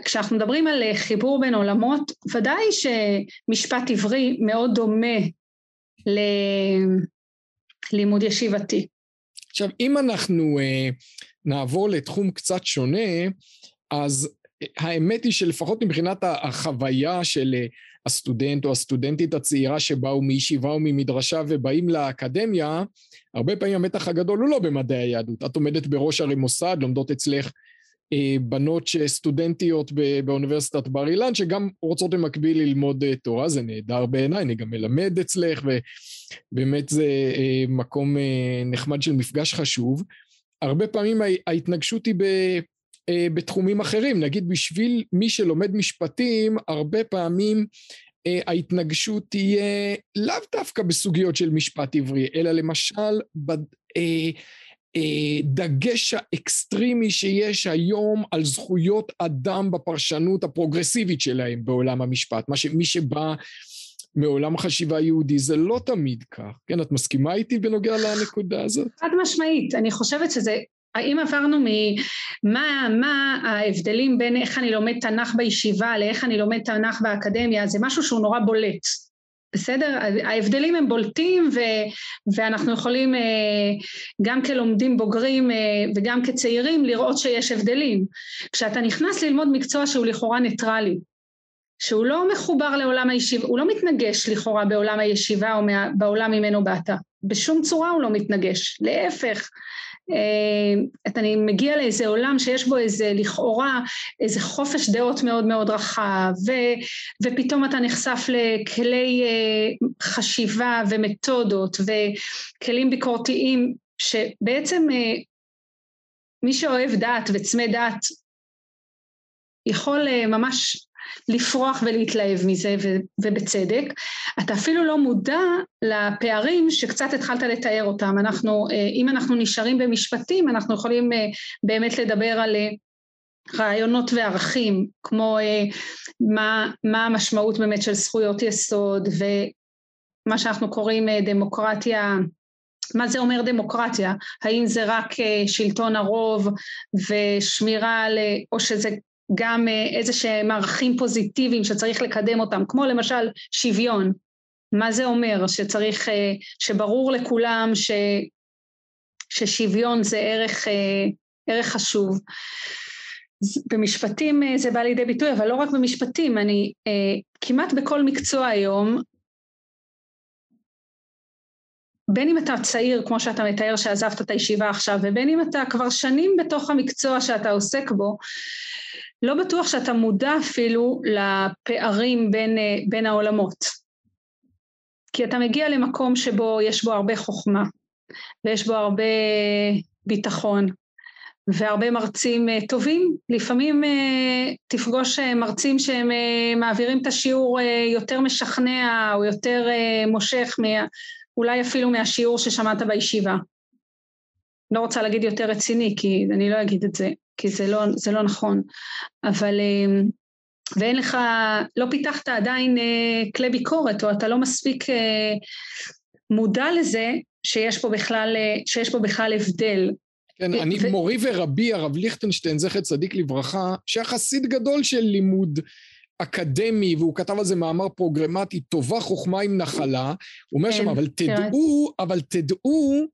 [0.06, 5.18] כשאנחנו מדברים על חיבור בין עולמות ודאי שמשפט עברי מאוד דומה
[7.94, 8.88] ללימוד ישיבתי.
[9.50, 10.60] עכשיו אם אנחנו
[11.46, 13.28] נעבור לתחום קצת שונה
[13.92, 14.30] אז
[14.78, 17.66] האמת היא שלפחות מבחינת החוויה של אה,
[18.06, 22.84] הסטודנט או הסטודנטית הצעירה שבאו מישיבה או ממדרשה ובאים לאקדמיה,
[23.34, 25.44] הרבה פעמים המתח הגדול הוא לא במדעי היהדות.
[25.44, 27.52] את עומדת בראש הרי מוסד, לומדות אצלך
[28.14, 29.92] אה, בנות סטודנטיות
[30.26, 35.20] באוניברסיטת בר אילן, שגם רוצות במקביל ללמוד אה, תורה, זה נהדר בעיניי, אני גם מלמד
[35.20, 35.64] אצלך,
[36.52, 37.06] ובאמת זה
[37.68, 38.18] מקום
[38.66, 40.04] נחמד של מפגש חשוב.
[40.62, 42.24] הרבה פעמים ההתנגשות היא ב...
[43.34, 44.20] בתחומים אחרים.
[44.20, 47.66] נגיד בשביל מי שלומד משפטים, הרבה פעמים
[48.28, 53.22] אה, ההתנגשות תהיה לאו דווקא בסוגיות של משפט עברי, אלא למשל
[54.96, 62.50] בדגש אה, האקסטרימי שיש היום על זכויות אדם בפרשנות הפרוגרסיבית שלהם בעולם המשפט.
[62.50, 63.34] מה שמי שבא
[64.16, 66.54] מעולם החשיבה היהודי זה לא תמיד כך.
[66.68, 68.88] כן, את מסכימה איתי בנוגע לנקודה הזאת?
[69.00, 69.76] חד משמעית.
[69.76, 70.58] אני חושבת שזה
[70.96, 77.02] האם עברנו ממה מה ההבדלים בין איך אני לומד תנ"ך בישיבה לאיך אני לומד תנ"ך
[77.02, 78.86] באקדמיה, זה משהו שהוא נורא בולט,
[79.54, 80.00] בסדר?
[80.24, 81.60] ההבדלים הם בולטים ו,
[82.36, 83.20] ואנחנו יכולים אה,
[84.22, 85.58] גם כלומדים בוגרים אה,
[85.96, 88.06] וגם כצעירים לראות שיש הבדלים.
[88.52, 90.98] כשאתה נכנס ללמוד מקצוע שהוא לכאורה ניטרלי,
[91.82, 95.62] שהוא לא מחובר לעולם הישיבה, הוא לא מתנגש לכאורה בעולם הישיבה או
[95.98, 96.90] בעולם ממנו באת,
[97.24, 99.50] בשום צורה הוא לא מתנגש, להפך
[101.08, 103.80] אתה מגיע לאיזה עולם שיש בו איזה לכאורה
[104.20, 106.52] איזה חופש דעות מאוד מאוד רחב ו,
[107.24, 109.24] ופתאום אתה נחשף לכלי
[110.04, 114.88] חשיבה ומתודות וכלים ביקורתיים שבעצם
[116.44, 118.06] מי שאוהב דת וצמא דת
[119.66, 120.88] יכול ממש
[121.28, 122.76] לפרוח ולהתלהב מזה
[123.22, 123.94] ובצדק,
[124.40, 125.42] אתה אפילו לא מודע
[125.82, 128.16] לפערים שקצת התחלת לתאר אותם.
[128.20, 131.10] אנחנו, אם אנחנו נשארים במשפטים, אנחנו יכולים
[131.64, 132.56] באמת לדבר על
[133.56, 135.38] רעיונות וערכים, כמו
[136.34, 142.18] מה, מה המשמעות באמת של זכויות יסוד ומה שאנחנו קוראים דמוקרטיה
[142.96, 144.14] מה זה אומר דמוקרטיה?
[144.44, 145.14] האם זה רק
[145.48, 146.50] שלטון הרוב
[147.10, 148.18] ושמירה על,
[148.52, 148.90] או שזה
[149.36, 154.14] גם איזה שהם ערכים פוזיטיביים שצריך לקדם אותם, כמו למשל שוויון.
[154.72, 155.48] מה זה אומר?
[155.48, 156.10] שצריך,
[156.60, 157.92] שברור לכולם ש,
[159.30, 160.68] ששוויון זה ערך,
[161.48, 162.20] ערך חשוב.
[163.72, 166.74] במשפטים זה בא לידי ביטוי, אבל לא רק במשפטים, אני
[167.42, 169.02] כמעט בכל מקצוע היום
[172.14, 175.90] בין אם אתה צעיר כמו שאתה מתאר שעזבת את הישיבה עכשיו ובין אם אתה כבר
[175.90, 178.18] שנים בתוך המקצוע שאתה עוסק בו
[179.22, 182.58] לא בטוח שאתה מודע אפילו לפערים בין,
[182.90, 183.66] בין העולמות.
[185.14, 187.64] כי אתה מגיע למקום שבו יש בו הרבה חוכמה
[188.46, 189.04] ויש בו הרבה
[190.06, 190.66] ביטחון
[191.48, 193.84] והרבה מרצים טובים, לפעמים
[194.68, 196.10] תפגוש מרצים שהם
[196.60, 197.60] מעבירים את השיעור
[197.94, 199.68] יותר משכנע או יותר
[200.08, 200.56] מושך
[201.38, 203.36] אולי אפילו מהשיעור ששמעת בישיבה.
[204.72, 208.12] לא רוצה להגיד יותר רציני, כי אני לא אגיד את זה, כי זה לא, זה
[208.12, 208.62] לא נכון,
[209.24, 210.10] אבל אמ,
[210.78, 211.18] ואין לך,
[211.78, 215.34] לא פיתחת עדיין אה, כלי ביקורת, או אתה לא מספיק אה,
[216.30, 219.92] מודע לזה שיש פה בכלל, אה, שיש פה בכלל הבדל.
[220.40, 220.92] כן, אני ו...
[220.92, 225.60] מורי ורבי, הרב ליכטנשטיין, זכר צדיק לברכה, שהיה חסיד גדול של לימוד
[226.18, 230.14] אקדמי, והוא כתב על זה מאמר פרוגרמטי, טובה חוכמה עם נחלה,
[230.50, 233.08] הוא אומר שם, כן, אבל תדעו, אבל תדעו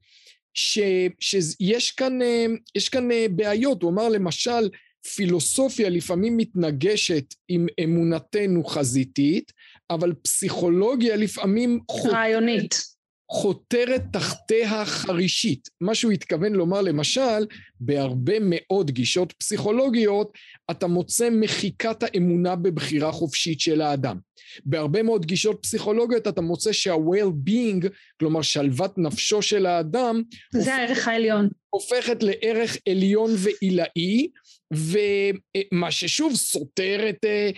[0.56, 0.80] ש,
[1.20, 2.46] שיש כאן, אה,
[2.90, 4.70] כאן אה, בעיות, הוא אמר למשל,
[5.16, 9.52] פילוסופיה לפעמים מתנגשת עם אמונתנו חזיתית,
[9.90, 11.80] אבל פסיכולוגיה לפעמים...
[12.06, 12.95] רעיונית.
[13.32, 15.70] חותרת תחתיה חרישית.
[15.82, 17.46] מה שהוא התכוון לומר למשל,
[17.80, 20.32] בהרבה מאוד גישות פסיכולוגיות
[20.72, 24.18] אתה מוצא מחיקת האמונה בבחירה חופשית של האדם.
[24.66, 27.88] בהרבה מאוד גישות פסיכולוגיות אתה מוצא שה-well-being,
[28.20, 30.22] כלומר שלוות נפשו של האדם,
[30.54, 31.50] זה הופכת, הערך העליון.
[31.70, 34.28] הופכת לערך עליון ועילאי,
[34.74, 37.26] ומה ששוב סותר את...
[37.26, 37.50] אה,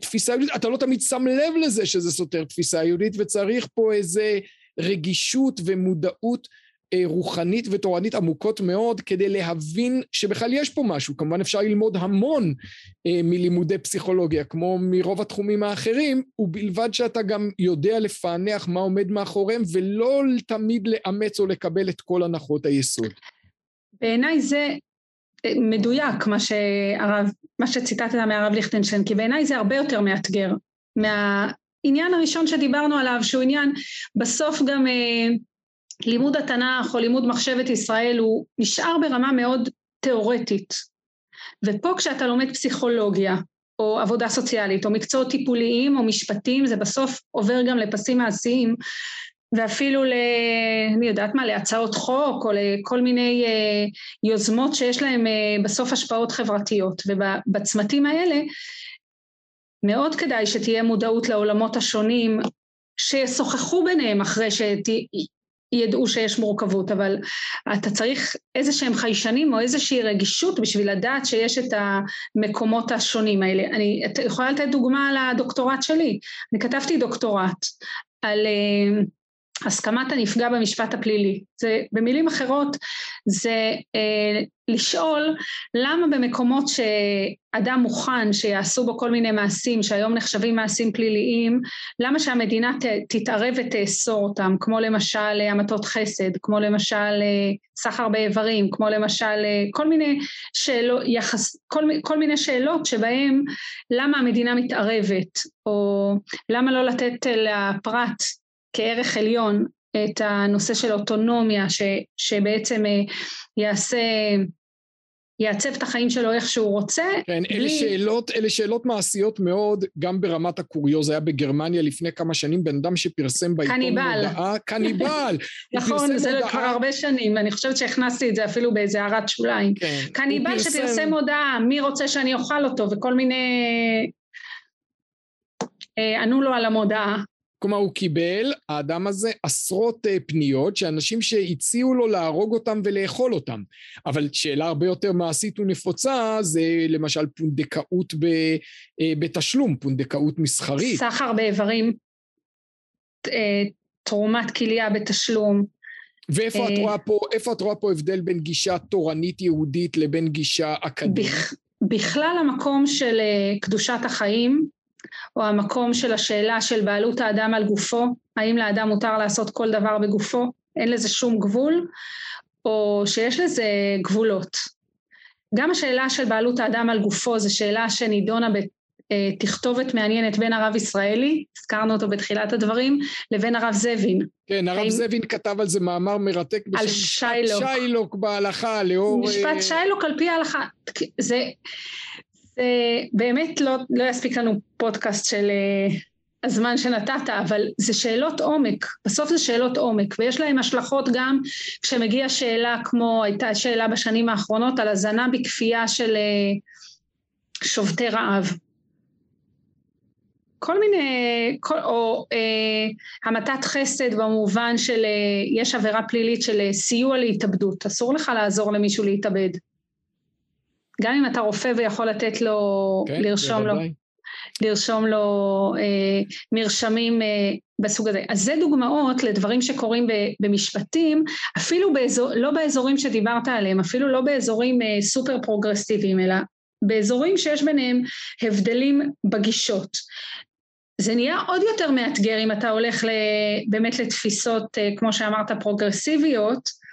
[0.00, 4.38] תפיסה יהודית, אתה לא תמיד שם לב לזה שזה סותר תפיסה יהודית וצריך פה איזה
[4.78, 6.48] רגישות ומודעות
[6.92, 11.16] אה, רוחנית ותורנית עמוקות מאוד כדי להבין שבכלל יש פה משהו.
[11.16, 12.54] כמובן אפשר ללמוד המון
[13.06, 19.62] אה, מלימודי פסיכולוגיה כמו מרוב התחומים האחרים, ובלבד שאתה גם יודע לפענח מה עומד מאחוריהם
[19.72, 23.12] ולא תמיד לאמץ או לקבל את כל הנחות היסוד.
[24.00, 24.74] בעיניי זה
[25.56, 30.50] מדויק מה, שהרב, מה שציטטת מהרב ליכטנשטיין, כי בעיניי זה הרבה יותר מאתגר.
[30.96, 33.72] מהעניין הראשון שדיברנו עליו, שהוא עניין,
[34.16, 35.28] בסוף גם אה,
[36.06, 39.68] לימוד התנ"ך או לימוד מחשבת ישראל הוא נשאר ברמה מאוד
[40.00, 40.74] תיאורטית.
[41.64, 43.36] ופה כשאתה לומד פסיכולוגיה,
[43.78, 48.74] או עבודה סוציאלית, או מקצועות טיפוליים או משפטים, זה בסוף עובר גם לפסים מעשיים,
[49.52, 50.12] ואפילו ל...
[50.96, 53.84] אני יודעת מה, להצעות חוק או לכל מיני אה,
[54.30, 57.02] יוזמות שיש להם אה, בסוף השפעות חברתיות.
[57.06, 58.40] ובצמתים האלה
[59.82, 62.40] מאוד כדאי שתהיה מודעות לעולמות השונים,
[63.00, 67.16] שישוחחו ביניהם אחרי שידעו שיש מורכבות, אבל
[67.72, 73.64] אתה צריך איזה שהם חיישנים או איזושהי רגישות בשביל לדעת שיש את המקומות השונים האלה.
[73.64, 76.18] אני יכולה לתת דוגמה על הדוקטורט שלי.
[76.52, 77.66] אני כתבתי דוקטורט
[78.22, 78.46] על...
[79.62, 81.42] אה, הסכמת הנפגע במשפט הפלילי.
[81.60, 82.76] זה, במילים אחרות,
[83.26, 85.36] זה אה, לשאול
[85.74, 91.60] למה במקומות שאדם מוכן שיעשו בו כל מיני מעשים שהיום נחשבים מעשים פליליים,
[91.98, 98.68] למה שהמדינה ת, תתערב ותאסור אותם, כמו למשל המתות חסד, כמו למשל אה, סחר באיברים,
[98.70, 100.18] כמו למשל אה, כל מיני
[100.52, 103.44] שאלות, יחס, כל, כל מיני שאלות שבהם
[103.90, 106.12] למה המדינה מתערבת, או
[106.48, 108.22] למה לא לתת לפרט
[108.76, 109.66] כערך עליון
[110.04, 111.82] את הנושא של אוטונומיה ש,
[112.16, 113.00] שבעצם אה,
[113.56, 113.98] יעשה
[115.40, 117.04] יעצב את החיים שלו איך שהוא רוצה.
[117.26, 117.58] כן, בלי...
[117.58, 121.10] אלה, שאלות, אלה שאלות מעשיות מאוד, גם ברמת הקוריוז.
[121.10, 124.22] היה בגרמניה לפני כמה שנים בן אדם שפרסם בעיתון קניבל.
[124.26, 125.36] מודעה, קניבל.
[125.76, 126.50] נכון, זה הודעה...
[126.50, 129.74] כבר הרבה שנים, אני חושבת שהכנסתי את זה אפילו באיזה הערת שוליים.
[129.74, 130.00] כן.
[130.12, 130.70] קניבל פרסם...
[130.70, 133.44] שפרסם הודעה, מי רוצה שאני אוכל אותו, וכל מיני...
[135.98, 137.22] אה, ענו לו על המודעה.
[137.58, 143.62] כלומר הוא קיבל, האדם הזה, עשרות אה, פניות שאנשים שהציעו לו להרוג אותם ולאכול אותם.
[144.06, 148.24] אבל שאלה הרבה יותר מעשית ונפוצה זה למשל פונדקאות ב,
[149.00, 150.98] אה, בתשלום, פונדקאות מסחרית.
[150.98, 151.92] סחר באיברים,
[153.28, 153.62] אה,
[154.02, 155.64] תרומת כליה בתשלום.
[156.28, 160.74] ואיפה את רואה פה, איפה את רואה פה הבדל בין גישה תורנית יהודית לבין גישה
[160.80, 161.26] אקדמית?
[161.82, 163.20] בכלל המקום של
[163.60, 164.68] קדושת החיים
[165.36, 169.98] או המקום של השאלה של בעלות האדם על גופו, האם לאדם מותר לעשות כל דבר
[169.98, 171.86] בגופו, אין לזה שום גבול,
[172.64, 173.64] או שיש לזה
[174.02, 174.56] גבולות.
[175.54, 178.48] גם השאלה של בעלות האדם על גופו זו שאלה שנידונה
[179.12, 182.98] בתכתובת מעניינת בין הרב ישראלי, הזכרנו אותו בתחילת הדברים,
[183.30, 184.18] לבין הרב זבין.
[184.46, 184.90] כן, הרב האם...
[184.90, 187.64] זבין כתב על זה מאמר מרתק בשם על שיילוק.
[187.64, 189.28] שיילוק בהלכה, לאור...
[189.28, 190.64] משפט אה, שיילוק על פי ההלכה.
[191.20, 191.42] זה...
[192.56, 192.62] זה
[193.12, 195.94] באמת לא, לא יספיק לנו פודקאסט של uh,
[196.44, 201.40] הזמן שנתת, אבל זה שאלות עומק, בסוף זה שאלות עומק, ויש להם השלכות גם
[201.82, 208.52] כשמגיעה שאלה כמו הייתה שאלה בשנים האחרונות על הזנה בכפייה של uh, שובתי רעב.
[210.58, 212.38] כל מיני, כל, או אה,
[213.24, 218.72] המתת חסד במובן של אה, יש עבירה פלילית של אה, סיוע להתאבדות, אסור לך לעזור
[218.72, 219.50] למישהו להתאבד.
[221.02, 223.88] גם אם אתה רופא ויכול לתת לו, כן, לרשום בוודאי.
[223.88, 226.20] לו, לרשום לו אה,
[226.52, 227.26] מרשמים אה,
[227.78, 228.24] בסוג הזה.
[228.28, 231.24] אז זה דוגמאות לדברים שקורים ב, במשפטים,
[231.56, 236.34] אפילו באזור, לא באזורים שדיברת עליהם, אפילו לא באזורים אה, סופר פרוגרסיביים, אלא
[236.82, 238.02] באזורים שיש ביניהם
[238.42, 239.90] הבדלים בגישות.
[241.00, 243.04] זה נהיה עוד יותר מאתגר אם אתה הולך
[243.68, 246.85] באמת לתפיסות, אה, כמו שאמרת, פרוגרסיביות,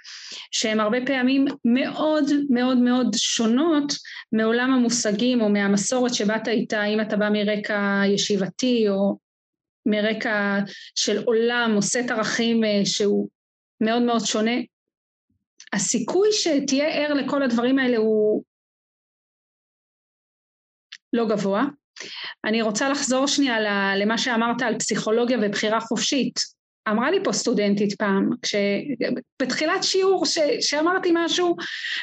[0.50, 3.92] שהן הרבה פעמים מאוד מאוד מאוד שונות
[4.32, 9.18] מעולם המושגים או מהמסורת שבאת איתה, אם אתה בא מרקע ישיבתי או
[9.86, 10.58] מרקע
[10.94, 13.28] של עולם או סט ערכים אה, שהוא
[13.80, 14.56] מאוד מאוד שונה.
[15.72, 18.44] הסיכוי שתהיה ער לכל הדברים האלה הוא
[21.12, 21.64] לא גבוה.
[22.44, 23.56] אני רוצה לחזור שנייה
[23.96, 26.34] למה שאמרת על פסיכולוגיה ובחירה חופשית.
[26.88, 28.54] אמרה לי פה סטודנטית פעם, כש...
[29.42, 30.38] בתחילת שיעור ש...
[30.60, 31.56] שאמרתי משהו,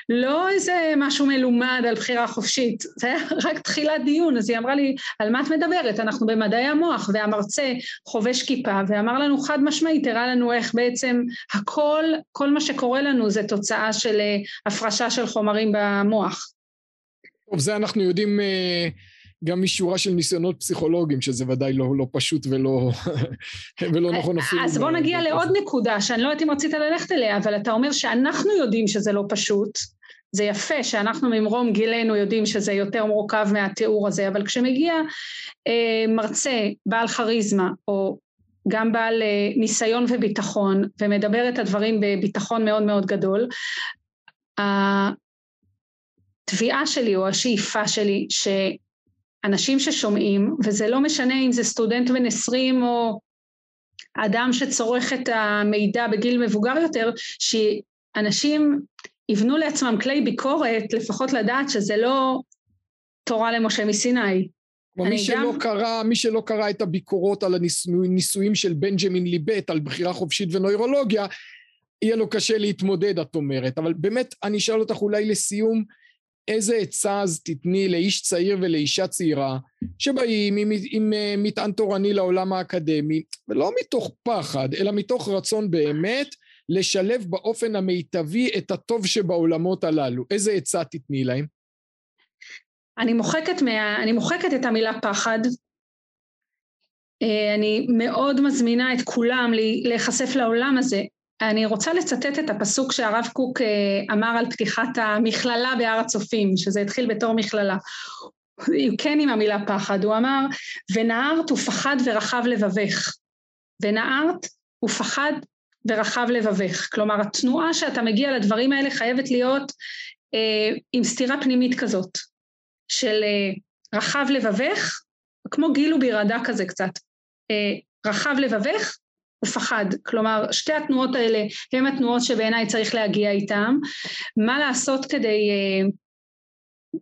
[0.10, 4.76] לא איזה משהו מלומד על בחירה חופשית, זה היה רק תחילת דיון, אז היא אמרה
[4.76, 6.00] לי, על מה את מדברת?
[6.00, 7.74] אנחנו במדעי המוח, והמרצה
[8.08, 11.22] חובש כיפה, ואמר לנו חד משמעית, הראה לנו איך בעצם
[11.54, 16.52] הכל, כל מה שקורה לנו זה תוצאה של אה, הפרשה של חומרים במוח.
[17.50, 18.40] טוב, זה אנחנו יודעים...
[18.40, 19.11] uh...
[19.44, 22.92] גם משורה של ניסיונות פסיכולוגיים, שזה ודאי לא, לא פשוט ולא,
[23.94, 24.64] ולא נכון אפילו.
[24.64, 27.92] אז בוא נגיע לעוד נקודה, שאני לא יודעת אם רצית ללכת אליה, אבל אתה אומר
[27.92, 29.78] שאנחנו יודעים שזה לא פשוט.
[30.32, 34.94] זה יפה שאנחנו ממרום גילנו יודעים שזה יותר מורכב מהתיאור הזה, אבל כשמגיע
[35.68, 38.18] אה, מרצה בעל כריזמה, או
[38.68, 43.48] גם בעל אה, ניסיון וביטחון, ומדבר את הדברים בביטחון מאוד מאוד גדול,
[46.48, 48.48] התביעה שלי או השאיפה שלי, ש...
[49.46, 53.20] אנשים ששומעים, וזה לא משנה אם זה סטודנט בן עשרים או
[54.18, 58.80] אדם שצורך את המידע בגיל מבוגר יותר, שאנשים
[59.30, 62.40] יבנו לעצמם כלי ביקורת, לפחות לדעת שזה לא
[63.24, 64.48] תורה למשה מסיני.
[64.98, 65.60] מי שלא, גם...
[65.60, 71.26] קרא, מי שלא קרא את הביקורות על הניסויים של בנג'מין ליבט על בחירה חופשית ונוירולוגיה,
[72.02, 73.78] יהיה לו קשה להתמודד, את אומרת.
[73.78, 75.84] אבל באמת, אני אשאל אותך אולי לסיום,
[76.48, 79.58] איזה עצה אז תתני לאיש צעיר ולאישה צעירה
[80.00, 86.36] שבאים עם, עם אה, מטען תורני לעולם האקדמי, ולא מתוך פחד, אלא מתוך רצון באמת
[86.70, 90.24] לשלב באופן המיטבי את הטוב שבעולמות הללו.
[90.32, 91.46] איזה עצה תתני להם?
[92.98, 95.40] אני מוחקת, מה, אני מוחקת את המילה פחד.
[97.22, 99.52] אה, אני מאוד מזמינה את כולם
[99.84, 101.02] להיחשף לעולם הזה.
[101.42, 106.82] אני רוצה לצטט את הפסוק שהרב קוק אה, אמר על פתיחת המכללה בהר הצופים, שזה
[106.82, 107.78] התחיל בתור מכללה.
[108.98, 110.46] כן עם המילה פחד, הוא אמר,
[110.94, 113.14] ונערת ופחד ורחב לבבך.
[113.82, 114.46] ונערת
[114.86, 115.34] ופחד
[115.90, 116.90] ורחב לבבך.
[116.92, 119.72] כלומר, התנועה שאתה מגיע לדברים האלה חייבת להיות
[120.34, 122.18] אה, עם סתירה פנימית כזאת,
[122.88, 123.54] של אה,
[123.98, 125.02] רחב לבבך,
[125.52, 126.92] כמו גיל ובירדה כזה קצת.
[127.52, 127.74] אה,
[128.08, 128.98] רחב לבבך
[129.46, 129.86] ופחד.
[130.06, 133.76] כלומר, שתי התנועות האלה הן התנועות שבעיניי צריך להגיע איתן.
[134.38, 137.00] מה לעשות כדי uh,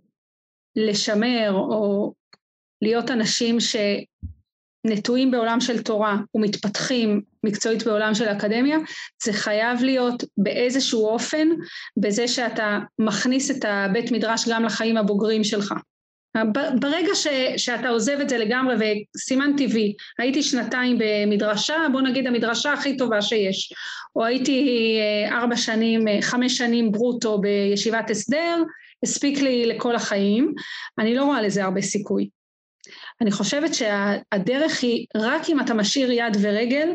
[0.75, 2.13] לשמר או
[2.81, 8.77] להיות אנשים שנטועים בעולם של תורה ומתפתחים מקצועית בעולם של אקדמיה,
[9.23, 11.47] זה חייב להיות באיזשהו אופן
[11.97, 15.73] בזה שאתה מכניס את הבית מדרש גם לחיים הבוגרים שלך.
[16.79, 17.27] ברגע ש,
[17.57, 18.75] שאתה עוזב את זה לגמרי
[19.15, 23.73] וסימן טבעי, הייתי שנתיים במדרשה, בוא נגיד המדרשה הכי טובה שיש,
[24.15, 24.65] או הייתי
[24.99, 28.63] אה, ארבע שנים, אה, חמש שנים ברוטו בישיבת הסדר,
[29.03, 30.53] הספיק לי לכל החיים,
[30.99, 32.29] אני לא רואה לזה הרבה סיכוי.
[33.21, 36.89] אני חושבת שהדרך היא רק אם אתה משאיר יד ורגל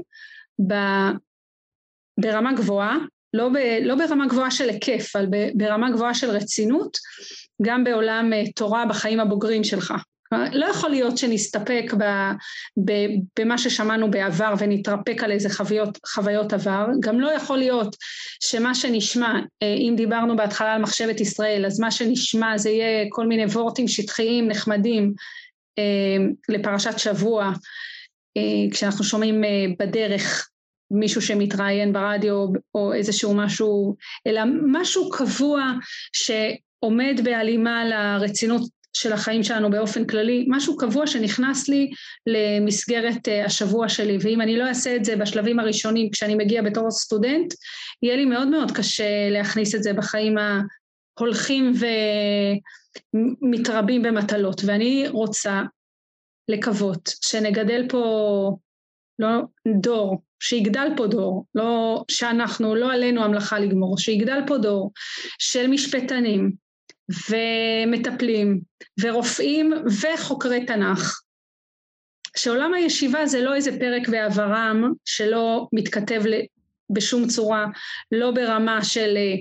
[2.21, 2.97] ברמה גבוהה,
[3.35, 6.99] לא, ב, לא ברמה גבוהה של היקף, אבל ברמה גבוהה של רצינות,
[7.63, 9.95] גם בעולם אה, תורה בחיים הבוגרים שלך.
[10.53, 12.05] לא יכול להיות שנסתפק ב,
[12.85, 12.93] ב,
[13.39, 17.97] במה ששמענו בעבר ונתרפק על איזה חוויות, חוויות עבר, גם לא יכול להיות
[18.41, 19.33] שמה שנשמע,
[19.63, 23.89] אה, אם דיברנו בהתחלה על מחשבת ישראל, אז מה שנשמע זה יהיה כל מיני וורטים
[23.89, 25.13] שטחיים נחמדים
[25.79, 27.53] אה, לפרשת שבוע,
[28.71, 29.43] כשאנחנו שומעים
[29.79, 30.49] בדרך
[30.91, 33.97] מישהו שמתראיין ברדיו או איזשהו משהו,
[34.27, 35.73] אלא משהו קבוע
[36.85, 38.63] שעומד בהלימה לרצינות
[38.93, 41.91] של החיים שלנו באופן כללי, משהו קבוע שנכנס לי
[42.27, 46.91] למסגרת אה, השבוע שלי, ואם אני לא אעשה את זה בשלבים הראשונים כשאני מגיע בתור
[46.91, 47.55] סטודנט,
[48.03, 50.37] יהיה לי מאוד מאוד קשה להכניס את זה בחיים
[51.19, 51.73] ההולכים
[53.15, 55.63] ומתרבים במטלות, ואני רוצה
[56.49, 58.57] לקוות שנגדל פה
[59.19, 59.29] לא
[59.81, 64.93] דור שיגדל פה דור, לא שאנחנו, לא עלינו המלאכה לגמור, שיגדל פה דור
[65.39, 66.64] של משפטנים
[67.09, 68.61] ומטפלים
[69.01, 71.21] ורופאים וחוקרי תנ"ך,
[72.37, 76.23] שעולם הישיבה זה לא איזה פרק בעברם שלא מתכתב
[76.91, 77.67] בשום צורה,
[78.13, 79.35] לא ברמה של אה,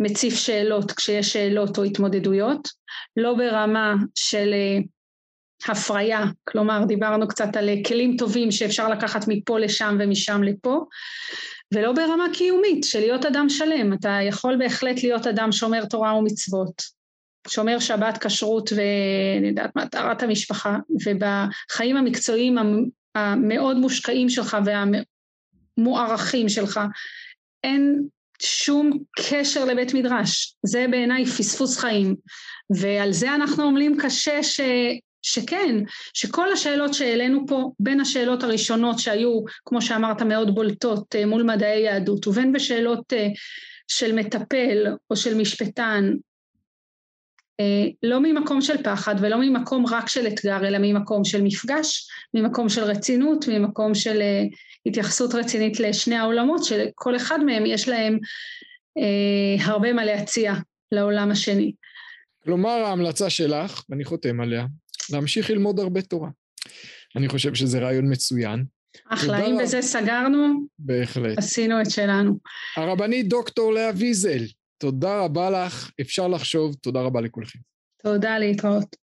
[0.00, 2.68] מציף שאלות כשיש שאלות או התמודדויות,
[3.16, 4.78] לא ברמה של אה,
[5.72, 10.84] הפריה, כלומר דיברנו קצת על כלים טובים שאפשר לקחת מפה לשם ומשם לפה,
[11.74, 16.82] ולא ברמה קיומית של להיות אדם שלם, אתה יכול בהחלט להיות אדם שומר תורה ומצוות,
[17.48, 22.56] שומר שבת כשרות ואני יודעת מה, טהרת המשפחה, ובחיים המקצועיים
[23.14, 24.56] המאוד מושקעים שלך
[25.78, 26.80] והמוערכים שלך,
[27.64, 28.02] אין
[28.42, 32.16] שום קשר לבית מדרש, זה בעיניי פספוס חיים,
[32.80, 34.60] ועל זה אנחנו עמלים קשה ש...
[35.24, 35.76] שכן,
[36.14, 41.80] שכל השאלות שהעלינו פה, בין השאלות הראשונות שהיו, כמו שאמרת, מאוד בולטות אה, מול מדעי
[41.80, 43.28] יהדות, ובין בשאלות אה,
[43.88, 46.12] של מטפל או של משפטן,
[47.60, 52.68] אה, לא ממקום של פחד ולא ממקום רק של אתגר, אלא ממקום של מפגש, ממקום
[52.68, 54.22] של רצינות, ממקום של
[54.86, 58.18] התייחסות רצינית לשני העולמות, שלכל אחד מהם יש להם
[59.60, 60.54] הרבה מה להציע
[60.92, 61.72] לעולם השני.
[62.44, 64.66] כלומר ההמלצה שלך, ואני חותם עליה,
[65.12, 66.28] להמשיך ללמוד הרבה תורה.
[67.16, 68.64] אני חושב שזה רעיון מצוין.
[69.08, 71.38] אחלה, אם בזה סגרנו, בהחלט.
[71.38, 72.38] עשינו את שלנו.
[72.76, 74.44] הרבנית דוקטור לאה ויזל,
[74.78, 77.58] תודה רבה לך, אפשר לחשוב, תודה רבה לכולכם.
[78.02, 78.96] תודה, להתראות.